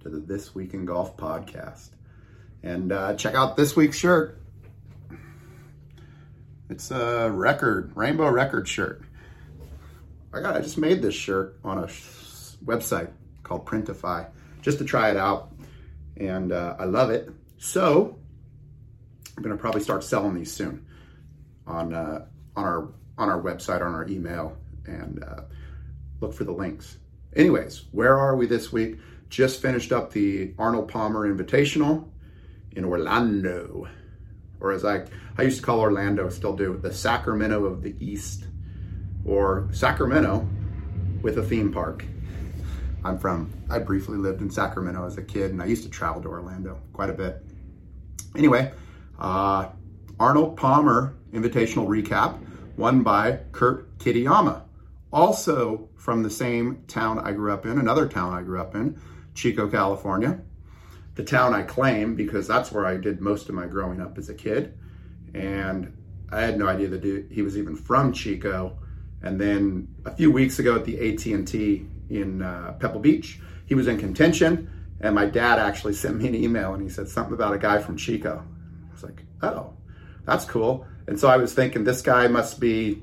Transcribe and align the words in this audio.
to 0.00 0.08
the 0.08 0.18
This 0.18 0.54
Week 0.54 0.74
in 0.74 0.84
Golf 0.84 1.16
podcast. 1.16 1.90
And 2.62 2.92
uh, 2.92 3.14
check 3.14 3.34
out 3.34 3.56
this 3.56 3.76
week's 3.76 3.96
shirt. 3.96 4.40
It's 6.70 6.90
a 6.90 7.30
record, 7.30 7.92
rainbow 7.94 8.30
record 8.30 8.66
shirt. 8.66 9.02
I 10.32 10.40
got, 10.40 10.56
I 10.56 10.60
just 10.60 10.78
made 10.78 11.02
this 11.02 11.14
shirt 11.14 11.58
on 11.62 11.78
a 11.78 11.86
website 12.64 13.10
called 13.42 13.66
Printify 13.66 14.26
just 14.62 14.78
to 14.78 14.84
try 14.84 15.10
it 15.10 15.16
out, 15.16 15.52
and 16.16 16.50
uh, 16.50 16.74
I 16.78 16.84
love 16.84 17.10
it. 17.10 17.28
So 17.58 18.18
I'm 19.36 19.42
gonna 19.42 19.56
probably 19.56 19.82
start 19.82 20.02
selling 20.02 20.34
these 20.34 20.50
soon 20.50 20.86
on 21.66 21.94
uh, 21.94 22.26
on 22.56 22.64
our 22.64 22.88
on 23.18 23.28
our 23.28 23.40
website, 23.40 23.82
on 23.82 23.94
our 23.94 24.08
email, 24.08 24.56
and 24.86 25.22
uh, 25.22 25.42
look 26.20 26.32
for 26.32 26.44
the 26.44 26.52
links. 26.52 26.96
Anyways, 27.36 27.84
where 27.92 28.16
are 28.18 28.36
we 28.36 28.46
this 28.46 28.72
week? 28.72 28.98
Just 29.34 29.60
finished 29.60 29.90
up 29.90 30.12
the 30.12 30.54
Arnold 30.60 30.88
Palmer 30.88 31.26
Invitational 31.28 32.08
in 32.70 32.84
Orlando, 32.84 33.88
or 34.60 34.70
as 34.70 34.84
I, 34.84 35.06
I 35.36 35.42
used 35.42 35.58
to 35.58 35.62
call 35.64 35.80
Orlando, 35.80 36.28
still 36.28 36.54
do, 36.54 36.78
the 36.80 36.94
Sacramento 36.94 37.64
of 37.64 37.82
the 37.82 37.96
East, 37.98 38.44
or 39.24 39.68
Sacramento 39.72 40.48
with 41.20 41.36
a 41.36 41.42
theme 41.42 41.72
park. 41.72 42.04
I'm 43.04 43.18
from, 43.18 43.52
I 43.68 43.80
briefly 43.80 44.18
lived 44.18 44.40
in 44.40 44.50
Sacramento 44.50 45.04
as 45.04 45.18
a 45.18 45.22
kid, 45.22 45.50
and 45.50 45.60
I 45.60 45.64
used 45.64 45.82
to 45.82 45.90
travel 45.90 46.22
to 46.22 46.28
Orlando 46.28 46.80
quite 46.92 47.10
a 47.10 47.14
bit. 47.14 47.42
Anyway, 48.36 48.72
uh, 49.18 49.70
Arnold 50.20 50.56
Palmer 50.56 51.16
Invitational 51.32 51.88
Recap, 51.88 52.38
won 52.76 53.02
by 53.02 53.40
Kurt 53.50 53.98
Kitayama 53.98 54.62
also 55.12 55.88
from 55.96 56.22
the 56.22 56.30
same 56.30 56.84
town 56.86 57.18
I 57.18 57.32
grew 57.32 57.52
up 57.52 57.66
in, 57.66 57.78
another 57.78 58.06
town 58.06 58.32
I 58.32 58.42
grew 58.42 58.60
up 58.60 58.76
in, 58.76 59.00
Chico, 59.34 59.68
California. 59.68 60.40
The 61.14 61.24
town 61.24 61.54
I 61.54 61.62
claim 61.62 62.14
because 62.14 62.48
that's 62.48 62.72
where 62.72 62.86
I 62.86 62.96
did 62.96 63.20
most 63.20 63.48
of 63.48 63.54
my 63.54 63.66
growing 63.66 64.00
up 64.00 64.18
as 64.18 64.28
a 64.28 64.34
kid. 64.34 64.76
And 65.34 65.96
I 66.30 66.40
had 66.42 66.58
no 66.58 66.66
idea 66.66 66.88
that 66.88 67.26
he 67.30 67.42
was 67.42 67.56
even 67.56 67.76
from 67.76 68.12
Chico. 68.12 68.78
And 69.22 69.40
then 69.40 69.88
a 70.04 70.14
few 70.14 70.30
weeks 70.30 70.58
ago 70.58 70.76
at 70.76 70.84
the 70.84 71.12
AT&T 71.12 71.86
in 72.10 72.42
uh, 72.42 72.72
Pebble 72.78 73.00
Beach, 73.00 73.40
he 73.66 73.74
was 73.74 73.86
in 73.86 73.98
contention. 73.98 74.70
And 75.00 75.14
my 75.14 75.26
dad 75.26 75.58
actually 75.58 75.94
sent 76.02 76.16
me 76.16 76.28
an 76.28 76.34
email 76.34 76.74
and 76.74 76.82
he 76.82 76.88
said 76.88 77.08
something 77.08 77.34
about 77.34 77.54
a 77.54 77.58
guy 77.58 77.78
from 77.78 77.96
Chico. 77.96 78.44
I 78.88 78.92
was 78.92 79.02
like, 79.04 79.22
oh, 79.42 79.74
that's 80.24 80.44
cool. 80.44 80.86
And 81.06 81.18
so 81.18 81.28
I 81.28 81.36
was 81.36 81.52
thinking 81.52 81.84
this 81.84 82.02
guy 82.02 82.28
must 82.28 82.58
be, 82.58 83.02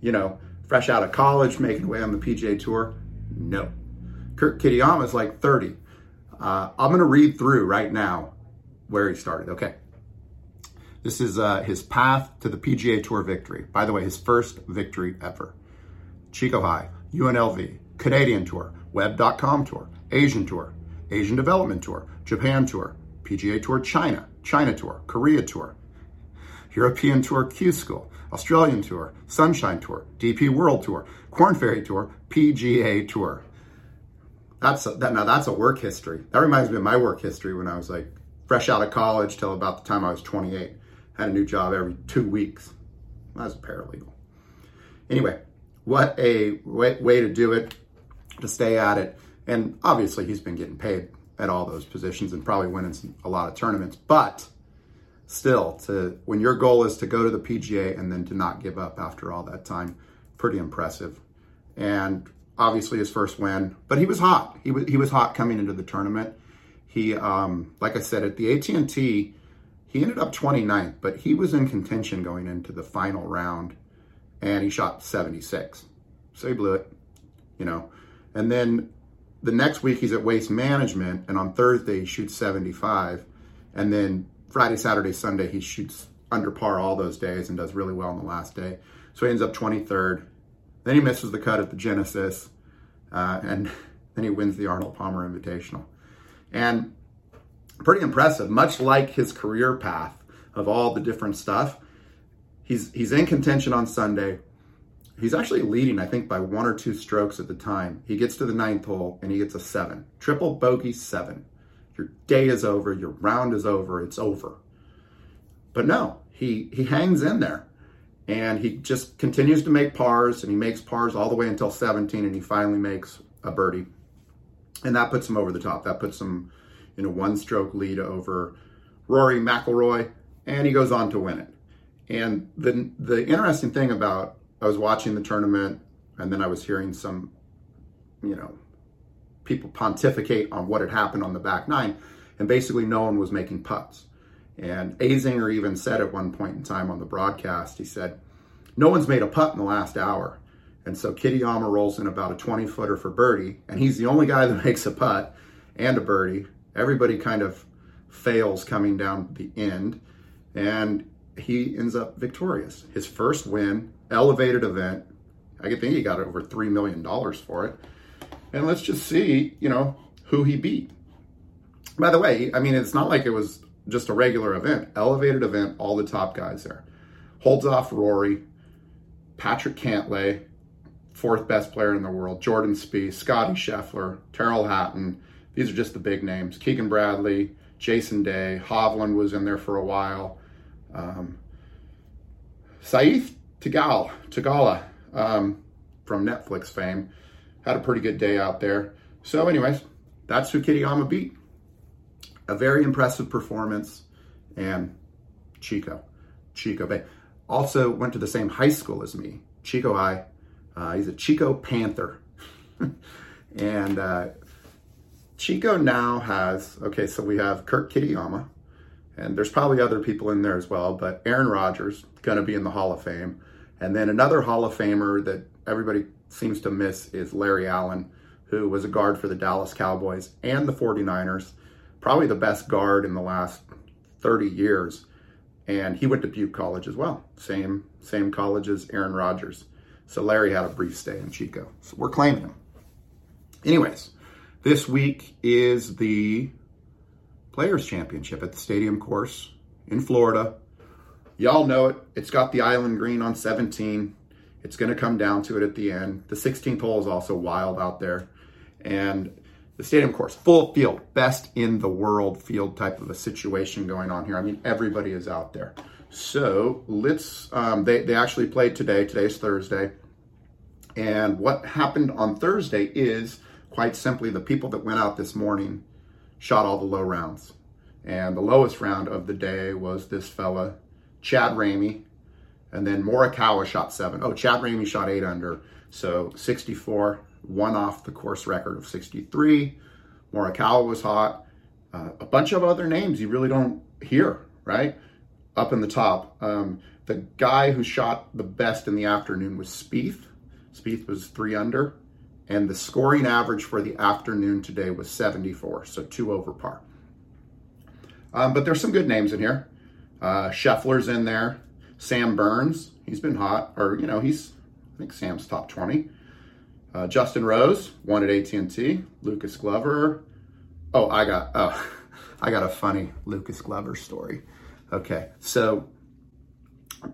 you 0.00 0.12
know, 0.12 0.38
fresh 0.66 0.88
out 0.88 1.02
of 1.02 1.12
college, 1.12 1.58
making 1.58 1.88
way 1.88 2.02
on 2.02 2.12
the 2.12 2.18
PGA 2.18 2.58
Tour? 2.58 2.94
No. 3.36 3.70
Kurt 4.36 4.60
Kitayama 4.60 5.04
is 5.04 5.14
like 5.14 5.40
30. 5.40 5.76
Uh, 6.40 6.70
I'm 6.78 6.90
going 6.90 6.98
to 6.98 7.04
read 7.04 7.38
through 7.38 7.66
right 7.66 7.92
now 7.92 8.34
where 8.88 9.08
he 9.08 9.14
started. 9.14 9.50
Okay. 9.50 9.74
This 11.02 11.20
is 11.20 11.38
uh, 11.38 11.62
his 11.62 11.82
path 11.82 12.30
to 12.40 12.48
the 12.48 12.56
PGA 12.56 13.02
Tour 13.02 13.22
victory. 13.22 13.66
By 13.70 13.84
the 13.84 13.92
way, 13.92 14.02
his 14.02 14.16
first 14.16 14.60
victory 14.66 15.16
ever. 15.20 15.54
Chico 16.32 16.62
High, 16.62 16.88
UNLV, 17.12 17.78
Canadian 17.98 18.44
Tour, 18.44 18.72
Web.com 18.92 19.64
Tour, 19.64 19.88
Asian 20.10 20.46
Tour, 20.46 20.72
Asian 21.10 21.36
Development 21.36 21.82
Tour, 21.82 22.06
Japan 22.24 22.66
Tour, 22.66 22.96
PGA 23.22 23.62
Tour 23.62 23.80
China, 23.80 24.26
China 24.42 24.74
Tour, 24.74 25.02
Korea 25.06 25.42
Tour, 25.42 25.76
European 26.74 27.22
Tour 27.22 27.44
Q 27.44 27.70
School, 27.70 28.10
Australian 28.32 28.82
Tour, 28.82 29.14
Sunshine 29.26 29.80
Tour, 29.80 30.06
DP 30.18 30.48
World 30.48 30.82
Tour, 30.82 31.06
Korn 31.30 31.54
Ferry 31.54 31.82
Tour, 31.82 32.10
PGA 32.28 33.08
Tour. 33.08 33.44
That's 34.64 34.86
a, 34.86 34.92
that 34.92 35.12
now 35.12 35.24
that's 35.24 35.46
a 35.46 35.52
work 35.52 35.78
history. 35.78 36.24
That 36.30 36.38
reminds 36.38 36.70
me 36.70 36.78
of 36.78 36.82
my 36.82 36.96
work 36.96 37.20
history 37.20 37.52
when 37.52 37.68
I 37.68 37.76
was 37.76 37.90
like 37.90 38.06
fresh 38.46 38.70
out 38.70 38.80
of 38.80 38.90
college 38.90 39.36
till 39.36 39.52
about 39.52 39.84
the 39.84 39.88
time 39.88 40.06
I 40.06 40.10
was 40.10 40.22
28. 40.22 40.72
Had 41.18 41.28
a 41.28 41.32
new 41.34 41.44
job 41.44 41.74
every 41.74 41.96
two 42.06 42.26
weeks. 42.26 42.72
I 43.36 43.44
was 43.44 43.54
a 43.54 43.58
paralegal. 43.58 44.10
Anyway, 45.10 45.38
what 45.84 46.18
a 46.18 46.60
way, 46.64 46.96
way 46.98 47.20
to 47.20 47.28
do 47.28 47.52
it, 47.52 47.74
to 48.40 48.48
stay 48.48 48.78
at 48.78 48.96
it. 48.96 49.18
And 49.46 49.78
obviously, 49.84 50.24
he's 50.24 50.40
been 50.40 50.54
getting 50.54 50.78
paid 50.78 51.08
at 51.38 51.50
all 51.50 51.66
those 51.66 51.84
positions 51.84 52.32
and 52.32 52.42
probably 52.42 52.68
winning 52.68 52.94
some, 52.94 53.14
a 53.22 53.28
lot 53.28 53.50
of 53.50 53.56
tournaments. 53.56 53.96
But 53.96 54.48
still 55.26 55.74
to 55.84 56.18
when 56.24 56.40
your 56.40 56.54
goal 56.54 56.84
is 56.84 56.96
to 56.98 57.06
go 57.06 57.22
to 57.22 57.28
the 57.28 57.38
PGA 57.38 57.98
and 57.98 58.10
then 58.10 58.24
to 58.24 58.34
not 58.34 58.62
give 58.62 58.78
up 58.78 58.98
after 58.98 59.30
all 59.30 59.42
that 59.42 59.66
time, 59.66 59.94
pretty 60.38 60.56
impressive. 60.56 61.20
And 61.76 62.30
obviously 62.58 62.98
his 62.98 63.10
first 63.10 63.38
win, 63.38 63.76
but 63.88 63.98
he 63.98 64.06
was 64.06 64.18
hot. 64.18 64.58
He 64.64 64.70
was 64.70 64.86
he 64.86 64.96
was 64.96 65.10
hot 65.10 65.34
coming 65.34 65.58
into 65.58 65.72
the 65.72 65.82
tournament. 65.82 66.34
He 66.86 67.14
um, 67.14 67.74
like 67.80 67.96
I 67.96 68.00
said 68.00 68.22
at 68.22 68.36
the 68.36 68.52
AT&T, 68.52 69.34
he 69.88 70.02
ended 70.02 70.18
up 70.18 70.34
29th, 70.34 70.94
but 71.00 71.18
he 71.18 71.34
was 71.34 71.54
in 71.54 71.68
contention 71.68 72.22
going 72.22 72.46
into 72.46 72.72
the 72.72 72.82
final 72.82 73.22
round 73.22 73.76
and 74.40 74.62
he 74.62 74.70
shot 74.70 75.02
76. 75.02 75.84
So 76.34 76.48
he 76.48 76.54
blew 76.54 76.74
it, 76.74 76.92
you 77.58 77.64
know. 77.64 77.90
And 78.34 78.50
then 78.50 78.90
the 79.42 79.52
next 79.52 79.82
week 79.82 79.98
he's 79.98 80.12
at 80.12 80.22
Waste 80.22 80.50
Management 80.50 81.24
and 81.28 81.38
on 81.38 81.52
Thursday 81.52 82.00
he 82.00 82.06
shoots 82.06 82.34
75 82.34 83.24
and 83.74 83.92
then 83.92 84.28
Friday, 84.48 84.76
Saturday, 84.76 85.12
Sunday, 85.12 85.50
he 85.50 85.58
shoots 85.58 86.06
under 86.30 86.50
par 86.52 86.78
all 86.78 86.94
those 86.94 87.18
days 87.18 87.48
and 87.48 87.58
does 87.58 87.74
really 87.74 87.92
well 87.92 88.10
on 88.10 88.18
the 88.18 88.24
last 88.24 88.54
day. 88.54 88.78
So 89.14 89.26
he 89.26 89.30
ends 89.30 89.42
up 89.42 89.52
23rd. 89.52 90.26
Then 90.84 90.94
he 90.94 91.00
misses 91.00 91.32
the 91.32 91.38
cut 91.38 91.60
at 91.60 91.70
the 91.70 91.76
Genesis, 91.76 92.50
uh, 93.10 93.40
and 93.42 93.70
then 94.14 94.24
he 94.24 94.30
wins 94.30 94.56
the 94.56 94.66
Arnold 94.66 94.94
Palmer 94.94 95.28
Invitational. 95.28 95.84
And 96.52 96.94
pretty 97.78 98.02
impressive, 98.02 98.48
much 98.48 98.80
like 98.80 99.10
his 99.10 99.32
career 99.32 99.76
path 99.76 100.16
of 100.54 100.68
all 100.68 100.94
the 100.94 101.00
different 101.00 101.36
stuff. 101.36 101.78
He's 102.62 102.92
he's 102.92 103.12
in 103.12 103.26
contention 103.26 103.72
on 103.72 103.86
Sunday. 103.86 104.38
He's 105.20 105.34
actually 105.34 105.62
leading, 105.62 105.98
I 105.98 106.06
think, 106.06 106.28
by 106.28 106.40
one 106.40 106.66
or 106.66 106.74
two 106.74 106.94
strokes 106.94 107.38
at 107.38 107.46
the 107.46 107.54
time. 107.54 108.02
He 108.06 108.16
gets 108.16 108.36
to 108.36 108.46
the 108.46 108.54
ninth 108.54 108.84
hole 108.84 109.18
and 109.22 109.30
he 109.30 109.38
gets 109.38 109.54
a 109.54 109.60
seven. 109.60 110.06
Triple 110.18 110.54
bogey 110.54 110.92
seven. 110.92 111.44
Your 111.96 112.08
day 112.26 112.48
is 112.48 112.64
over, 112.64 112.92
your 112.92 113.10
round 113.10 113.54
is 113.54 113.64
over, 113.64 114.02
it's 114.02 114.18
over. 114.18 114.56
But 115.72 115.86
no, 115.86 116.20
he 116.30 116.68
he 116.72 116.84
hangs 116.84 117.22
in 117.22 117.40
there 117.40 117.66
and 118.26 118.58
he 118.58 118.76
just 118.76 119.18
continues 119.18 119.62
to 119.64 119.70
make 119.70 119.94
pars 119.94 120.42
and 120.42 120.50
he 120.50 120.56
makes 120.56 120.80
pars 120.80 121.14
all 121.14 121.28
the 121.28 121.34
way 121.34 121.48
until 121.48 121.70
17 121.70 122.24
and 122.24 122.34
he 122.34 122.40
finally 122.40 122.78
makes 122.78 123.20
a 123.42 123.50
birdie. 123.50 123.86
And 124.84 124.96
that 124.96 125.10
puts 125.10 125.28
him 125.28 125.36
over 125.36 125.52
the 125.52 125.60
top. 125.60 125.84
That 125.84 126.00
puts 126.00 126.20
him 126.20 126.50
in 126.96 127.04
a 127.04 127.10
one 127.10 127.36
stroke 127.36 127.74
lead 127.74 127.98
over 127.98 128.54
Rory 129.08 129.40
McIlroy 129.40 130.10
and 130.46 130.66
he 130.66 130.72
goes 130.72 130.92
on 130.92 131.10
to 131.10 131.18
win 131.18 131.40
it. 131.40 131.48
And 132.08 132.50
the 132.56 132.90
the 132.98 133.26
interesting 133.26 133.70
thing 133.70 133.90
about 133.90 134.36
I 134.60 134.66
was 134.66 134.78
watching 134.78 135.14
the 135.14 135.22
tournament 135.22 135.80
and 136.18 136.32
then 136.32 136.42
I 136.42 136.46
was 136.46 136.64
hearing 136.64 136.92
some 136.92 137.32
you 138.22 138.36
know 138.36 138.58
people 139.44 139.70
pontificate 139.70 140.50
on 140.52 140.66
what 140.66 140.80
had 140.80 140.90
happened 140.90 141.22
on 141.22 141.32
the 141.32 141.38
back 141.38 141.68
nine, 141.68 141.96
and 142.38 142.48
basically 142.48 142.84
no 142.84 143.02
one 143.02 143.18
was 143.18 143.30
making 143.30 143.62
putts. 143.62 144.06
And 144.58 144.98
Azinger 144.98 145.52
even 145.52 145.76
said 145.76 146.00
at 146.00 146.12
one 146.12 146.32
point 146.32 146.56
in 146.56 146.62
time 146.62 146.90
on 146.90 146.98
the 146.98 147.04
broadcast, 147.04 147.78
he 147.78 147.84
said, 147.84 148.20
no 148.76 148.88
one's 148.88 149.08
made 149.08 149.22
a 149.22 149.26
putt 149.26 149.52
in 149.52 149.58
the 149.58 149.64
last 149.64 149.96
hour. 149.96 150.38
And 150.86 150.96
so 150.96 151.12
Kitayama 151.12 151.70
rolls 151.70 151.98
in 151.98 152.06
about 152.06 152.32
a 152.32 152.36
20 152.36 152.66
footer 152.66 152.96
for 152.96 153.10
birdie, 153.10 153.60
and 153.68 153.78
he's 153.78 153.98
the 153.98 154.06
only 154.06 154.26
guy 154.26 154.46
that 154.46 154.64
makes 154.64 154.86
a 154.86 154.90
putt 154.90 155.36
and 155.76 155.96
a 155.96 156.00
birdie. 156.00 156.46
Everybody 156.76 157.18
kind 157.18 157.42
of 157.42 157.64
fails 158.08 158.64
coming 158.64 158.96
down 158.96 159.34
the 159.34 159.50
end, 159.60 160.00
and 160.54 161.08
he 161.38 161.76
ends 161.76 161.96
up 161.96 162.18
victorious. 162.18 162.84
His 162.92 163.06
first 163.06 163.46
win, 163.46 163.92
elevated 164.10 164.62
event. 164.62 165.04
I 165.60 165.68
think 165.70 165.94
he 165.94 166.02
got 166.02 166.20
over 166.20 166.42
$3 166.42 166.70
million 166.70 167.02
for 167.34 167.66
it 167.66 167.78
and 168.54 168.68
let's 168.68 168.82
just 168.82 169.06
see, 169.06 169.56
you 169.58 169.68
know, 169.68 169.96
who 170.26 170.44
he 170.44 170.56
beat. 170.56 170.90
By 171.98 172.10
the 172.10 172.20
way, 172.20 172.52
I 172.54 172.60
mean, 172.60 172.74
it's 172.74 172.94
not 172.94 173.08
like 173.08 173.26
it 173.26 173.30
was 173.30 173.58
just 173.88 174.08
a 174.08 174.12
regular 174.12 174.54
event, 174.54 174.88
elevated 174.96 175.42
event, 175.42 175.76
all 175.78 175.96
the 175.96 176.06
top 176.06 176.34
guys 176.34 176.64
there. 176.64 176.84
Holds 177.40 177.66
off 177.66 177.92
Rory, 177.92 178.42
Patrick 179.36 179.76
Cantlay, 179.76 180.44
fourth 181.12 181.46
best 181.46 181.72
player 181.72 181.94
in 181.94 182.02
the 182.02 182.10
world, 182.10 182.40
Jordan 182.40 182.74
Spieth, 182.74 183.14
Scotty 183.14 183.54
Scheffler, 183.54 184.18
Tyrrell 184.32 184.66
Hatton. 184.66 185.22
These 185.54 185.70
are 185.70 185.74
just 185.74 185.92
the 185.92 185.98
big 185.98 186.22
names. 186.22 186.58
Keegan 186.58 186.88
Bradley, 186.88 187.54
Jason 187.78 188.22
Day, 188.22 188.60
Hovland 188.64 189.14
was 189.14 189.32
in 189.32 189.44
there 189.44 189.58
for 189.58 189.76
a 189.76 189.84
while. 189.84 190.38
Um, 190.94 191.38
Sahith 192.82 193.32
Theegala, 193.60 194.10
Theegala 194.30 194.82
um, 195.12 195.62
from 196.04 196.26
Netflix 196.26 196.68
fame 196.68 197.10
had 197.64 197.76
a 197.76 197.80
pretty 197.80 198.00
good 198.00 198.18
day 198.18 198.38
out 198.38 198.60
there. 198.60 198.94
So, 199.22 199.48
anyways, 199.48 199.82
that's 200.26 200.50
who 200.50 200.60
Kitayama 200.60 201.08
beat. 201.08 201.34
A 202.48 202.54
very 202.54 202.84
impressive 202.84 203.30
performance, 203.30 204.02
and 204.56 204.94
Chico, 205.60 206.02
Chico 206.54 206.86
Bay. 206.86 207.02
Also 207.48 207.90
went 207.90 208.12
to 208.12 208.18
the 208.18 208.26
same 208.26 208.48
high 208.48 208.68
school 208.68 209.02
as 209.02 209.14
me, 209.14 209.40
Chico 209.62 209.94
High. 209.94 210.24
Uh, 210.76 210.94
he's 210.94 211.08
a 211.08 211.12
Chico 211.12 211.54
Panther, 211.54 212.18
and 213.56 213.98
uh, 213.98 214.28
Chico 215.36 215.76
now 215.76 216.20
has, 216.20 216.78
okay, 216.82 217.06
so 217.06 217.22
we 217.22 217.36
have 217.36 217.66
Kurt 217.66 217.92
Kitayama, 217.92 218.48
and 219.16 219.36
there's 219.36 219.50
probably 219.50 219.80
other 219.80 220.00
people 220.00 220.30
in 220.30 220.42
there 220.42 220.56
as 220.56 220.68
well, 220.68 220.94
but 220.94 221.22
Aaron 221.26 221.48
Rodgers 221.48 222.04
going 222.22 222.36
to 222.36 222.42
be 222.42 222.54
in 222.54 222.64
the 222.64 222.70
Hall 222.70 222.92
of 222.92 223.02
Fame. 223.02 223.40
And 223.80 223.94
then 223.94 224.08
another 224.08 224.40
Hall 224.40 224.64
of 224.64 224.76
Famer 224.76 225.24
that 225.24 225.46
everybody 225.66 226.06
seems 226.28 226.60
to 226.62 226.70
miss 226.70 227.08
is 227.08 227.32
Larry 227.32 227.66
Allen, 227.66 228.10
who 228.46 228.68
was 228.68 228.84
a 228.84 228.88
guard 228.88 229.18
for 229.18 229.28
the 229.28 229.34
Dallas 229.34 229.74
Cowboys 229.74 230.30
and 230.42 230.66
the 230.66 230.72
49ers, 230.72 231.52
probably 232.04 232.26
the 232.26 232.34
best 232.34 232.68
guard 232.68 233.06
in 233.06 233.14
the 233.14 233.20
last 233.22 233.62
30 234.20 234.46
years. 234.50 235.06
And 235.66 235.96
he 235.96 236.06
went 236.06 236.20
to 236.20 236.28
Butte 236.28 236.52
College 236.52 236.86
as 236.86 236.94
well, 236.94 237.24
same 237.38 237.84
same 238.02 238.30
college 238.30 238.68
as 238.68 238.90
Aaron 238.92 239.14
Rodgers. 239.14 239.64
So 240.06 240.20
Larry 240.20 240.52
had 240.52 240.66
a 240.66 240.68
brief 240.68 240.94
stay 240.94 241.18
in 241.18 241.30
Chico. 241.30 241.66
So 241.80 241.94
we're 241.96 242.10
claiming 242.10 242.42
him. 242.42 242.54
Anyways, 243.64 244.10
this 244.62 244.86
week 244.86 245.34
is 245.42 245.96
the 245.96 246.50
Players 247.52 247.86
Championship 247.86 248.42
at 248.42 248.52
the 248.52 248.58
Stadium 248.58 249.00
Course 249.00 249.50
in 249.86 250.02
Florida. 250.02 250.56
Y'all 251.38 251.66
know 251.66 251.86
it. 251.86 251.96
It's 252.14 252.30
got 252.30 252.52
the 252.52 252.60
island 252.60 252.98
green 252.98 253.22
on 253.22 253.34
17. 253.34 254.14
It's 254.62 254.76
going 254.76 254.90
to 254.90 254.94
come 254.94 255.16
down 255.16 255.40
to 255.44 255.56
it 255.56 255.62
at 255.62 255.74
the 255.74 255.90
end. 255.90 256.24
The 256.28 256.36
16th 256.36 256.82
hole 256.82 257.00
is 257.00 257.06
also 257.06 257.34
wild 257.34 257.78
out 257.78 257.98
there. 257.98 258.28
And 258.82 259.34
the 259.76 259.84
stadium 259.84 260.12
course, 260.12 260.34
full 260.34 260.72
field, 260.72 261.00
best 261.14 261.50
in 261.54 261.80
the 261.80 261.88
world 261.88 262.42
field 262.42 262.76
type 262.76 263.00
of 263.00 263.10
a 263.10 263.14
situation 263.14 263.86
going 263.86 264.10
on 264.10 264.24
here. 264.24 264.36
I 264.36 264.42
mean, 264.42 264.60
everybody 264.64 265.12
is 265.12 265.26
out 265.26 265.52
there. 265.52 265.74
So 266.10 266.84
let's, 266.86 267.48
um, 267.52 267.84
they, 267.84 268.02
they 268.02 268.14
actually 268.14 268.46
played 268.46 268.76
today. 268.76 269.04
Today's 269.04 269.36
Thursday. 269.36 269.90
And 270.96 271.40
what 271.40 271.66
happened 271.66 272.12
on 272.12 272.36
Thursday 272.36 272.84
is 272.84 273.40
quite 273.70 273.96
simply 273.96 274.30
the 274.30 274.40
people 274.40 274.68
that 274.70 274.84
went 274.84 275.00
out 275.00 275.16
this 275.16 275.34
morning 275.34 275.82
shot 276.38 276.66
all 276.66 276.78
the 276.78 276.84
low 276.84 277.02
rounds. 277.02 277.52
And 278.04 278.36
the 278.36 278.42
lowest 278.42 278.80
round 278.80 279.08
of 279.08 279.26
the 279.26 279.32
day 279.32 279.74
was 279.74 280.08
this 280.08 280.28
fella, 280.28 280.74
Chad 281.20 281.56
Ramey. 281.56 282.02
And 282.70 282.86
then 282.86 283.02
Morikawa 283.02 283.66
shot 283.66 283.92
seven. 283.92 284.22
Oh, 284.22 284.32
Chad 284.32 284.60
Ramey 284.60 284.86
shot 284.86 285.08
eight 285.08 285.24
under. 285.24 285.62
So 285.90 286.32
64, 286.36 287.20
one 287.48 287.74
off 287.74 288.04
the 288.04 288.12
course 288.12 288.46
record 288.46 288.76
of 288.76 288.86
63. 288.86 289.78
Morikawa 290.32 290.86
was 290.86 291.02
hot. 291.02 291.46
Uh, 291.92 292.10
a 292.20 292.26
bunch 292.26 292.52
of 292.52 292.64
other 292.64 292.86
names 292.88 293.20
you 293.20 293.28
really 293.28 293.48
don't 293.48 293.82
hear, 294.02 294.46
right? 294.64 294.96
Up 295.56 295.72
in 295.72 295.80
the 295.80 295.86
top. 295.86 296.36
Um, 296.42 296.80
the 297.06 297.26
guy 297.36 297.70
who 297.70 297.82
shot 297.84 298.28
the 298.34 298.42
best 298.42 298.88
in 298.88 298.96
the 298.96 299.04
afternoon 299.04 299.56
was 299.56 299.68
Spieth. 299.68 300.24
Spieth 300.74 301.06
was 301.06 301.28
three 301.28 301.54
under 301.54 301.94
and 302.48 302.68
the 302.68 302.74
scoring 302.74 303.26
average 303.26 303.64
for 303.64 303.80
the 303.80 303.96
afternoon 303.96 304.62
today 304.62 304.90
was 304.90 305.10
74, 305.10 305.86
so 305.86 306.04
two 306.04 306.32
over 306.32 306.52
par. 306.52 306.80
Um, 308.32 308.52
but 308.52 308.64
there's 308.64 308.80
some 308.80 308.92
good 308.92 309.08
names 309.08 309.32
in 309.32 309.38
here. 309.38 309.68
Uh, 310.20 310.50
Scheffler's 310.50 311.08
in 311.08 311.24
there. 311.24 311.60
Sam 311.96 312.36
Burns, 312.36 312.90
he's 313.06 313.20
been 313.20 313.36
hot, 313.36 313.72
or 313.76 313.96
you 313.98 314.06
know, 314.06 314.20
he's 314.20 314.52
I 314.94 314.98
think 314.98 315.12
Sam's 315.12 315.46
top 315.46 315.68
20. 315.68 316.10
Uh, 316.94 317.06
Justin 317.08 317.44
Rose 317.44 317.90
won 318.04 318.22
at 318.22 318.30
AT&T. 318.30 319.04
Lucas 319.22 319.56
Glover. 319.56 320.24
Oh, 320.92 321.10
I 321.10 321.24
got 321.24 321.50
oh, 321.54 321.90
I 322.40 322.50
got 322.50 322.62
a 322.62 322.68
funny 322.68 323.10
Lucas 323.24 323.60
Glover 323.60 323.96
story. 323.96 324.42
Okay, 324.92 325.30
so 325.40 325.88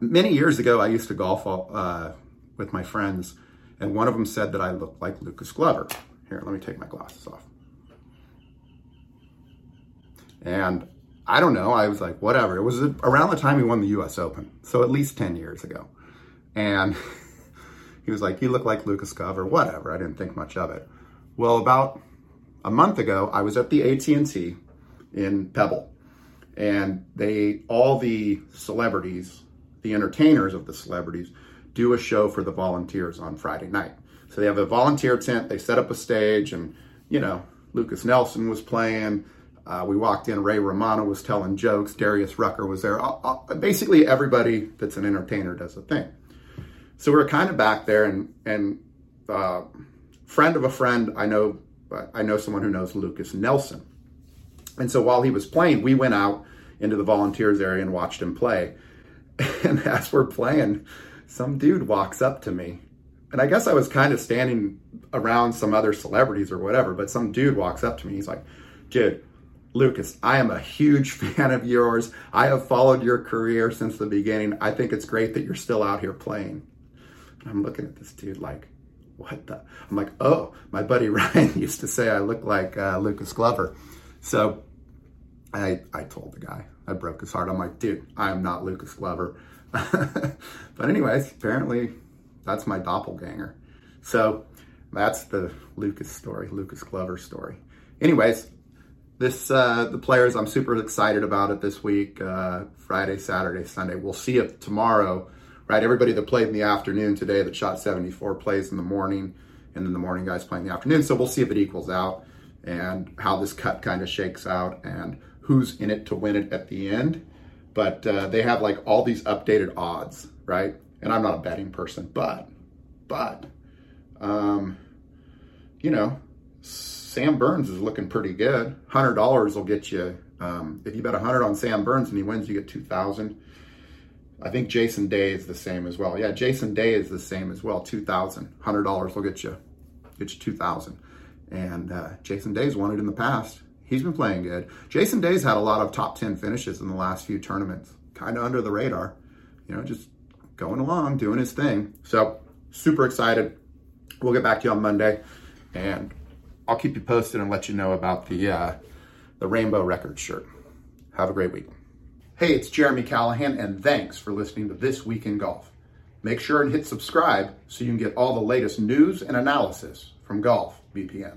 many 0.01 0.33
years 0.33 0.59
ago, 0.59 0.81
I 0.81 0.89
used 0.89 1.09
to 1.09 1.15
golf 1.15 1.47
uh, 1.47 2.13
with 2.57 2.73
my 2.73 2.83
friends 2.83 3.35
and 3.81 3.95
one 3.95 4.07
of 4.07 4.15
them 4.15 4.27
said 4.27 4.53
that 4.53 4.61
I 4.61 4.73
looked 4.73 5.01
like 5.01 5.21
Lucas 5.23 5.51
Glover. 5.51 5.89
Here, 6.29 6.43
let 6.45 6.53
me 6.53 6.61
take 6.61 6.79
my 6.79 6.87
glasses 6.87 7.27
off. 7.27 7.43
And 10.43 10.87
I 11.27 11.41
don't 11.41 11.55
know, 11.55 11.73
I 11.73 11.89
was 11.89 12.01
like, 12.01 12.21
whatever. 12.21 12.57
It 12.57 12.63
was 12.63 12.81
around 13.03 13.31
the 13.31 13.37
time 13.37 13.59
he 13.59 13.65
won 13.65 13.81
the 13.81 13.89
US 13.89 14.19
Open, 14.19 14.51
so 14.63 14.83
at 14.83 14.91
least 14.91 15.17
10 15.17 15.37
years 15.37 15.65
ago. 15.65 15.89
And 16.55 16.95
he 18.05 18.11
was 18.11 18.23
like, 18.23 18.41
you 18.43 18.49
look 18.49 18.65
like 18.65 18.87
Lucas 18.87 19.13
Glover, 19.13 19.45
whatever. 19.47 19.93
I 19.93 19.99
didn't 19.99 20.17
think 20.17 20.37
much 20.37 20.57
of 20.57 20.71
it. 20.71 20.89
Well, 21.37 21.59
about 21.59 22.01
a 22.65 22.71
month 22.71 22.99
ago, 22.99 23.31
I 23.33 23.43
was 23.43 23.57
at 23.57 23.71
the 23.71 23.91
AT&T 23.91 24.57
in 25.15 25.51
Pebble, 25.51 25.91
and 26.57 27.05
they 27.17 27.63
all 27.69 27.99
the 27.99 28.41
celebrities, 28.53 29.43
the 29.83 29.95
entertainers 29.95 30.55
of 30.55 30.67
the 30.67 30.75
celebrities, 30.75 31.31
do 31.75 31.93
a 31.93 31.99
show 31.99 32.29
for 32.29 32.43
the 32.43 32.53
volunteers 32.53 33.19
on 33.19 33.37
Friday 33.37 33.69
night. 33.69 33.93
So 34.29 34.41
they 34.41 34.47
have 34.47 34.59
a 34.59 34.67
volunteer 34.67 35.17
tent, 35.17 35.49
they 35.49 35.59
set 35.59 35.79
up 35.79 35.91
a 35.91 35.95
stage, 35.95 36.53
and, 36.53 36.75
you 37.09 37.21
know, 37.21 37.43
Lukas 37.73 38.05
Nelson 38.05 38.49
was 38.51 38.61
playing. 38.61 39.25
Uh, 39.67 39.85
we 39.87 39.97
walked 39.97 40.29
in, 40.29 40.43
Ray 40.43 40.59
Romano 40.59 41.05
was 41.05 41.23
telling 41.23 41.57
jokes, 41.57 41.95
Darius 41.95 42.39
Rucker 42.39 42.67
was 42.67 42.83
there. 42.83 43.01
Uh, 43.01 43.19
uh, 43.23 43.55
basically, 43.55 44.07
everybody 44.07 44.69
that's 44.79 44.97
an 44.97 45.05
entertainer 45.05 45.55
does 45.55 45.77
a 45.77 45.83
thing. 45.83 46.11
So 47.01 47.13
we're 47.13 47.27
kind 47.27 47.49
of 47.49 47.57
back 47.57 47.87
there, 47.87 48.05
and 48.05 48.35
and 48.45 48.79
uh, 49.27 49.63
friend 50.27 50.55
of 50.55 50.65
a 50.65 50.69
friend, 50.69 51.15
I 51.17 51.25
know, 51.25 51.59
I 52.13 52.21
know 52.21 52.37
someone 52.37 52.63
who 52.63 52.69
knows 52.69 52.95
Lukas 52.95 53.33
Nelson, 53.33 53.87
and 54.77 54.91
so 54.91 55.01
while 55.01 55.23
he 55.23 55.31
was 55.31 55.47
playing, 55.47 55.81
we 55.81 55.95
went 55.95 56.13
out 56.13 56.45
into 56.79 56.97
the 56.97 57.03
volunteers 57.03 57.59
area 57.59 57.81
and 57.81 57.95
watched 57.95 58.21
him 58.21 58.37
play. 58.37 58.75
And 59.65 59.79
as 59.87 60.13
we're 60.13 60.27
playing, 60.27 60.85
some 61.27 61.57
dude 61.57 61.89
walks 61.89 62.21
up 62.21 62.43
to 62.43 62.51
me. 62.51 62.81
And 63.33 63.41
I 63.41 63.47
guess 63.47 63.67
I 63.67 63.73
was 63.73 63.89
kind 63.89 64.13
of 64.13 64.21
standing 64.21 64.79
around 65.15 65.55
some 65.55 65.73
other 65.73 65.95
celebrities 65.95 66.53
or 66.53 66.59
whatever, 66.59 66.93
but 66.93 67.09
some 67.09 67.33
dude 67.33 67.57
walks 67.57 67.83
up 67.83 67.99
to 68.01 68.09
me. 68.09 68.15
He's 68.17 68.29
like, 68.29 68.45
dude, 68.91 69.25
Lucas, 69.73 70.19
I 70.23 70.37
am 70.37 70.51
a 70.51 70.61
huge 70.61 71.11
fan 71.13 71.51
of 71.51 71.67
yours. 71.67 72.13
I 72.31 72.49
have 72.49 72.69
followed 72.69 73.03
your 73.03 73.25
career 73.25 73.71
since 73.71 73.97
the 73.97 74.05
beginning. 74.05 74.59
I 74.61 74.73
think 74.73 74.93
it's 74.93 75.07
great 75.07 75.33
that 75.33 75.45
you're 75.45 75.55
still 75.55 75.83
out 75.83 76.01
here 76.01 76.13
playing. 76.13 76.67
I'm 77.47 77.63
looking 77.63 77.85
at 77.85 77.97
this 77.97 78.13
dude 78.13 78.39
like, 78.39 78.69
what 79.17 79.47
the? 79.47 79.63
I'm 79.91 79.97
like, 79.97 80.13
oh, 80.21 80.55
my 80.71 80.83
buddy 80.83 81.09
Ryan 81.11 81.59
used 81.59 81.81
to 81.81 81.89
say 81.89 82.09
I 82.09 82.19
look 82.19 82.45
like 82.45 82.77
uh, 82.77 82.99
Lucas 82.99 83.33
Glover. 83.33 83.77
So 84.21 84.63
I, 85.53 85.81
I 85.93 86.05
told 86.05 86.33
the 86.33 86.41
guy, 86.41 86.67
I 86.87 86.95
broke 86.95 87.21
his 87.21 87.33
heart. 87.33 87.49
I'm 87.49 87.59
like, 87.59 87.79
dude, 87.79 88.07
I 88.17 88.31
am 88.31 88.43
not 88.43 88.65
Lucas 88.65 88.95
Glover. 88.95 89.37
but 89.73 90.89
anyways, 90.89 91.31
apparently 91.31 91.91
that's 92.45 92.67
my 92.67 92.79
doppelganger. 92.79 93.55
So 94.03 94.47
that's 94.93 95.25
the 95.25 95.53
Lucas 95.77 96.11
story, 96.11 96.49
Lucas 96.51 96.83
Glover 96.83 97.17
story. 97.17 97.57
Anyways, 98.01 98.51
this 99.19 99.51
uh, 99.51 99.85
the 99.85 99.99
players 99.99 100.35
I'm 100.35 100.47
super 100.47 100.77
excited 100.77 101.23
about 101.23 101.51
it 101.51 101.61
this 101.61 101.85
week. 101.85 102.21
Uh, 102.21 102.65
Friday, 102.77 103.19
Saturday, 103.19 103.65
Sunday. 103.65 103.95
We'll 103.95 104.13
see 104.15 104.39
if 104.39 104.61
tomorrow. 104.61 105.31
Right, 105.71 105.85
everybody 105.85 106.11
that 106.11 106.27
played 106.27 106.49
in 106.49 106.53
the 106.53 106.63
afternoon 106.63 107.15
today 107.15 107.45
that 107.45 107.55
shot 107.55 107.79
74 107.79 108.35
plays 108.35 108.73
in 108.73 108.77
the 108.77 108.83
morning, 108.83 109.37
and 109.77 109.87
then 109.87 109.93
the 109.93 110.01
morning 110.01 110.25
guys 110.27 110.43
play 110.43 110.59
in 110.59 110.67
the 110.67 110.73
afternoon. 110.73 111.05
So 111.05 111.15
we'll 111.15 111.29
see 111.29 111.43
if 111.43 111.51
it 111.53 111.57
equals 111.57 111.89
out 111.89 112.25
and 112.65 113.15
how 113.21 113.37
this 113.37 113.53
cut 113.53 113.81
kind 113.81 114.03
of 114.03 114.09
shakes 114.09 114.49
out 114.49 114.85
and 114.85 115.21
who's 115.43 115.81
in 115.81 115.89
it 115.89 116.07
to 116.07 116.17
win 116.17 116.35
it 116.35 116.53
at 116.53 116.67
the 116.67 116.91
end 116.91 117.25
but 117.75 118.07
uh, 118.07 118.27
they 118.27 118.43
have 118.43 118.63
like 118.63 118.79
all 118.85 119.05
these 119.05 119.23
updated 119.23 119.75
odds, 119.77 120.27
right? 120.45 120.75
And 121.03 121.13
I'm 121.13 121.23
not 121.23 121.35
a 121.35 121.39
betting 121.39 121.71
person, 121.71 122.11
but, 122.13 122.49
but, 123.09 123.47
um, 124.21 124.77
you 125.81 125.91
know, 125.91 126.19
Sam 126.63 127.39
Burns 127.39 127.71
is 127.71 127.81
looking 127.81 128.09
pretty 128.09 128.33
good. 128.33 128.77
Hundred 128.89 129.15
dollars 129.15 129.55
will 129.57 129.65
get 129.65 129.91
you. 129.91 130.19
Um, 130.41 130.83
if 130.85 130.95
you 130.95 131.03
bet 131.03 131.15
hundred 131.15 131.45
on 131.45 131.55
Sam 131.55 131.85
Burns 131.85 132.09
and 132.09 132.17
he 132.17 132.23
wins, 132.23 132.49
you 132.49 132.55
get 132.55 132.69
two 132.69 132.83
thousand. 132.83 133.41
I 134.43 134.51
think 134.51 134.69
Jason 134.69 135.09
Day 135.09 135.33
is 135.33 135.47
the 135.47 135.55
same 135.55 135.87
as 135.87 135.99
well. 135.99 136.19
Yeah, 136.19 136.31
Jason 136.33 136.75
Day 136.75 136.95
is 136.95 137.11
the 137.11 137.19
same 137.19 137.51
as 137.51 137.63
well. 137.63 137.81
Two 137.81 138.05
thousand, 138.05 138.53
hundred 138.61 138.85
dollars 138.85 139.15
will 139.15 139.23
get 139.23 139.43
you 139.43 139.57
get 140.19 140.33
you 140.33 140.39
two 140.39 140.57
thousand. 140.57 140.99
And 141.51 141.91
uh, 141.93 142.11
Jason 142.23 142.55
Day's 142.55 142.77
won 142.77 142.93
it 142.93 142.99
in 142.99 143.07
the 143.07 143.13
past. 143.13 143.61
He's 143.85 144.05
been 144.05 144.13
playing 144.13 144.45
good. 144.45 144.69
Jason 144.89 145.21
Day's 145.21 145.43
had 145.43 145.57
a 145.57 145.61
lot 145.61 145.81
of 145.81 145.91
top 145.91 146.17
10 146.17 146.37
finishes 146.37 146.81
in 146.81 146.89
the 146.89 146.95
last 146.95 147.27
few 147.27 147.41
tournaments, 147.41 147.93
kind 148.15 148.39
of 148.39 148.45
under 148.45 148.63
the 148.63 148.71
radar, 148.71 149.17
you 149.69 149.75
know, 149.75 149.83
just 149.83 150.09
going 150.57 150.79
along, 150.79 151.17
doing 151.17 151.41
his 151.41 151.51
thing. 151.51 151.93
So, 152.05 152.39
super 152.71 153.05
excited. 153.05 153.59
We'll 154.23 154.33
get 154.33 154.45
back 154.45 154.61
to 154.61 154.67
you 154.67 154.71
on 154.71 154.81
Monday, 154.81 155.21
and 155.75 156.15
I'll 156.69 156.77
keep 156.77 156.95
you 156.95 157.01
posted 157.01 157.41
and 157.41 157.51
let 157.51 157.69
you 157.69 157.75
know 157.75 157.93
about 157.93 158.27
the 158.27 158.53
uh, 158.53 158.75
the 159.41 159.49
Rainbow 159.49 159.83
Record 159.83 160.21
shirt. 160.21 160.47
Have 161.17 161.31
a 161.31 161.33
great 161.33 161.53
week. 161.53 161.67
Hey, 162.41 162.55
it's 162.55 162.71
Jeremy 162.71 163.03
Callahan, 163.03 163.59
and 163.59 163.83
thanks 163.83 164.17
for 164.17 164.33
listening 164.33 164.69
to 164.69 164.75
This 164.75 165.05
Week 165.05 165.27
in 165.27 165.37
Golf. 165.37 165.71
Make 166.23 166.41
sure 166.41 166.63
and 166.63 166.73
hit 166.73 166.87
subscribe 166.87 167.55
so 167.69 167.85
you 167.85 167.91
can 167.91 167.99
get 167.99 168.15
all 168.15 168.35
the 168.35 168.41
latest 168.41 168.81
news 168.81 169.21
and 169.21 169.37
analysis 169.37 170.13
from 170.25 170.41
Golf 170.41 170.81
BPM. 170.95 171.37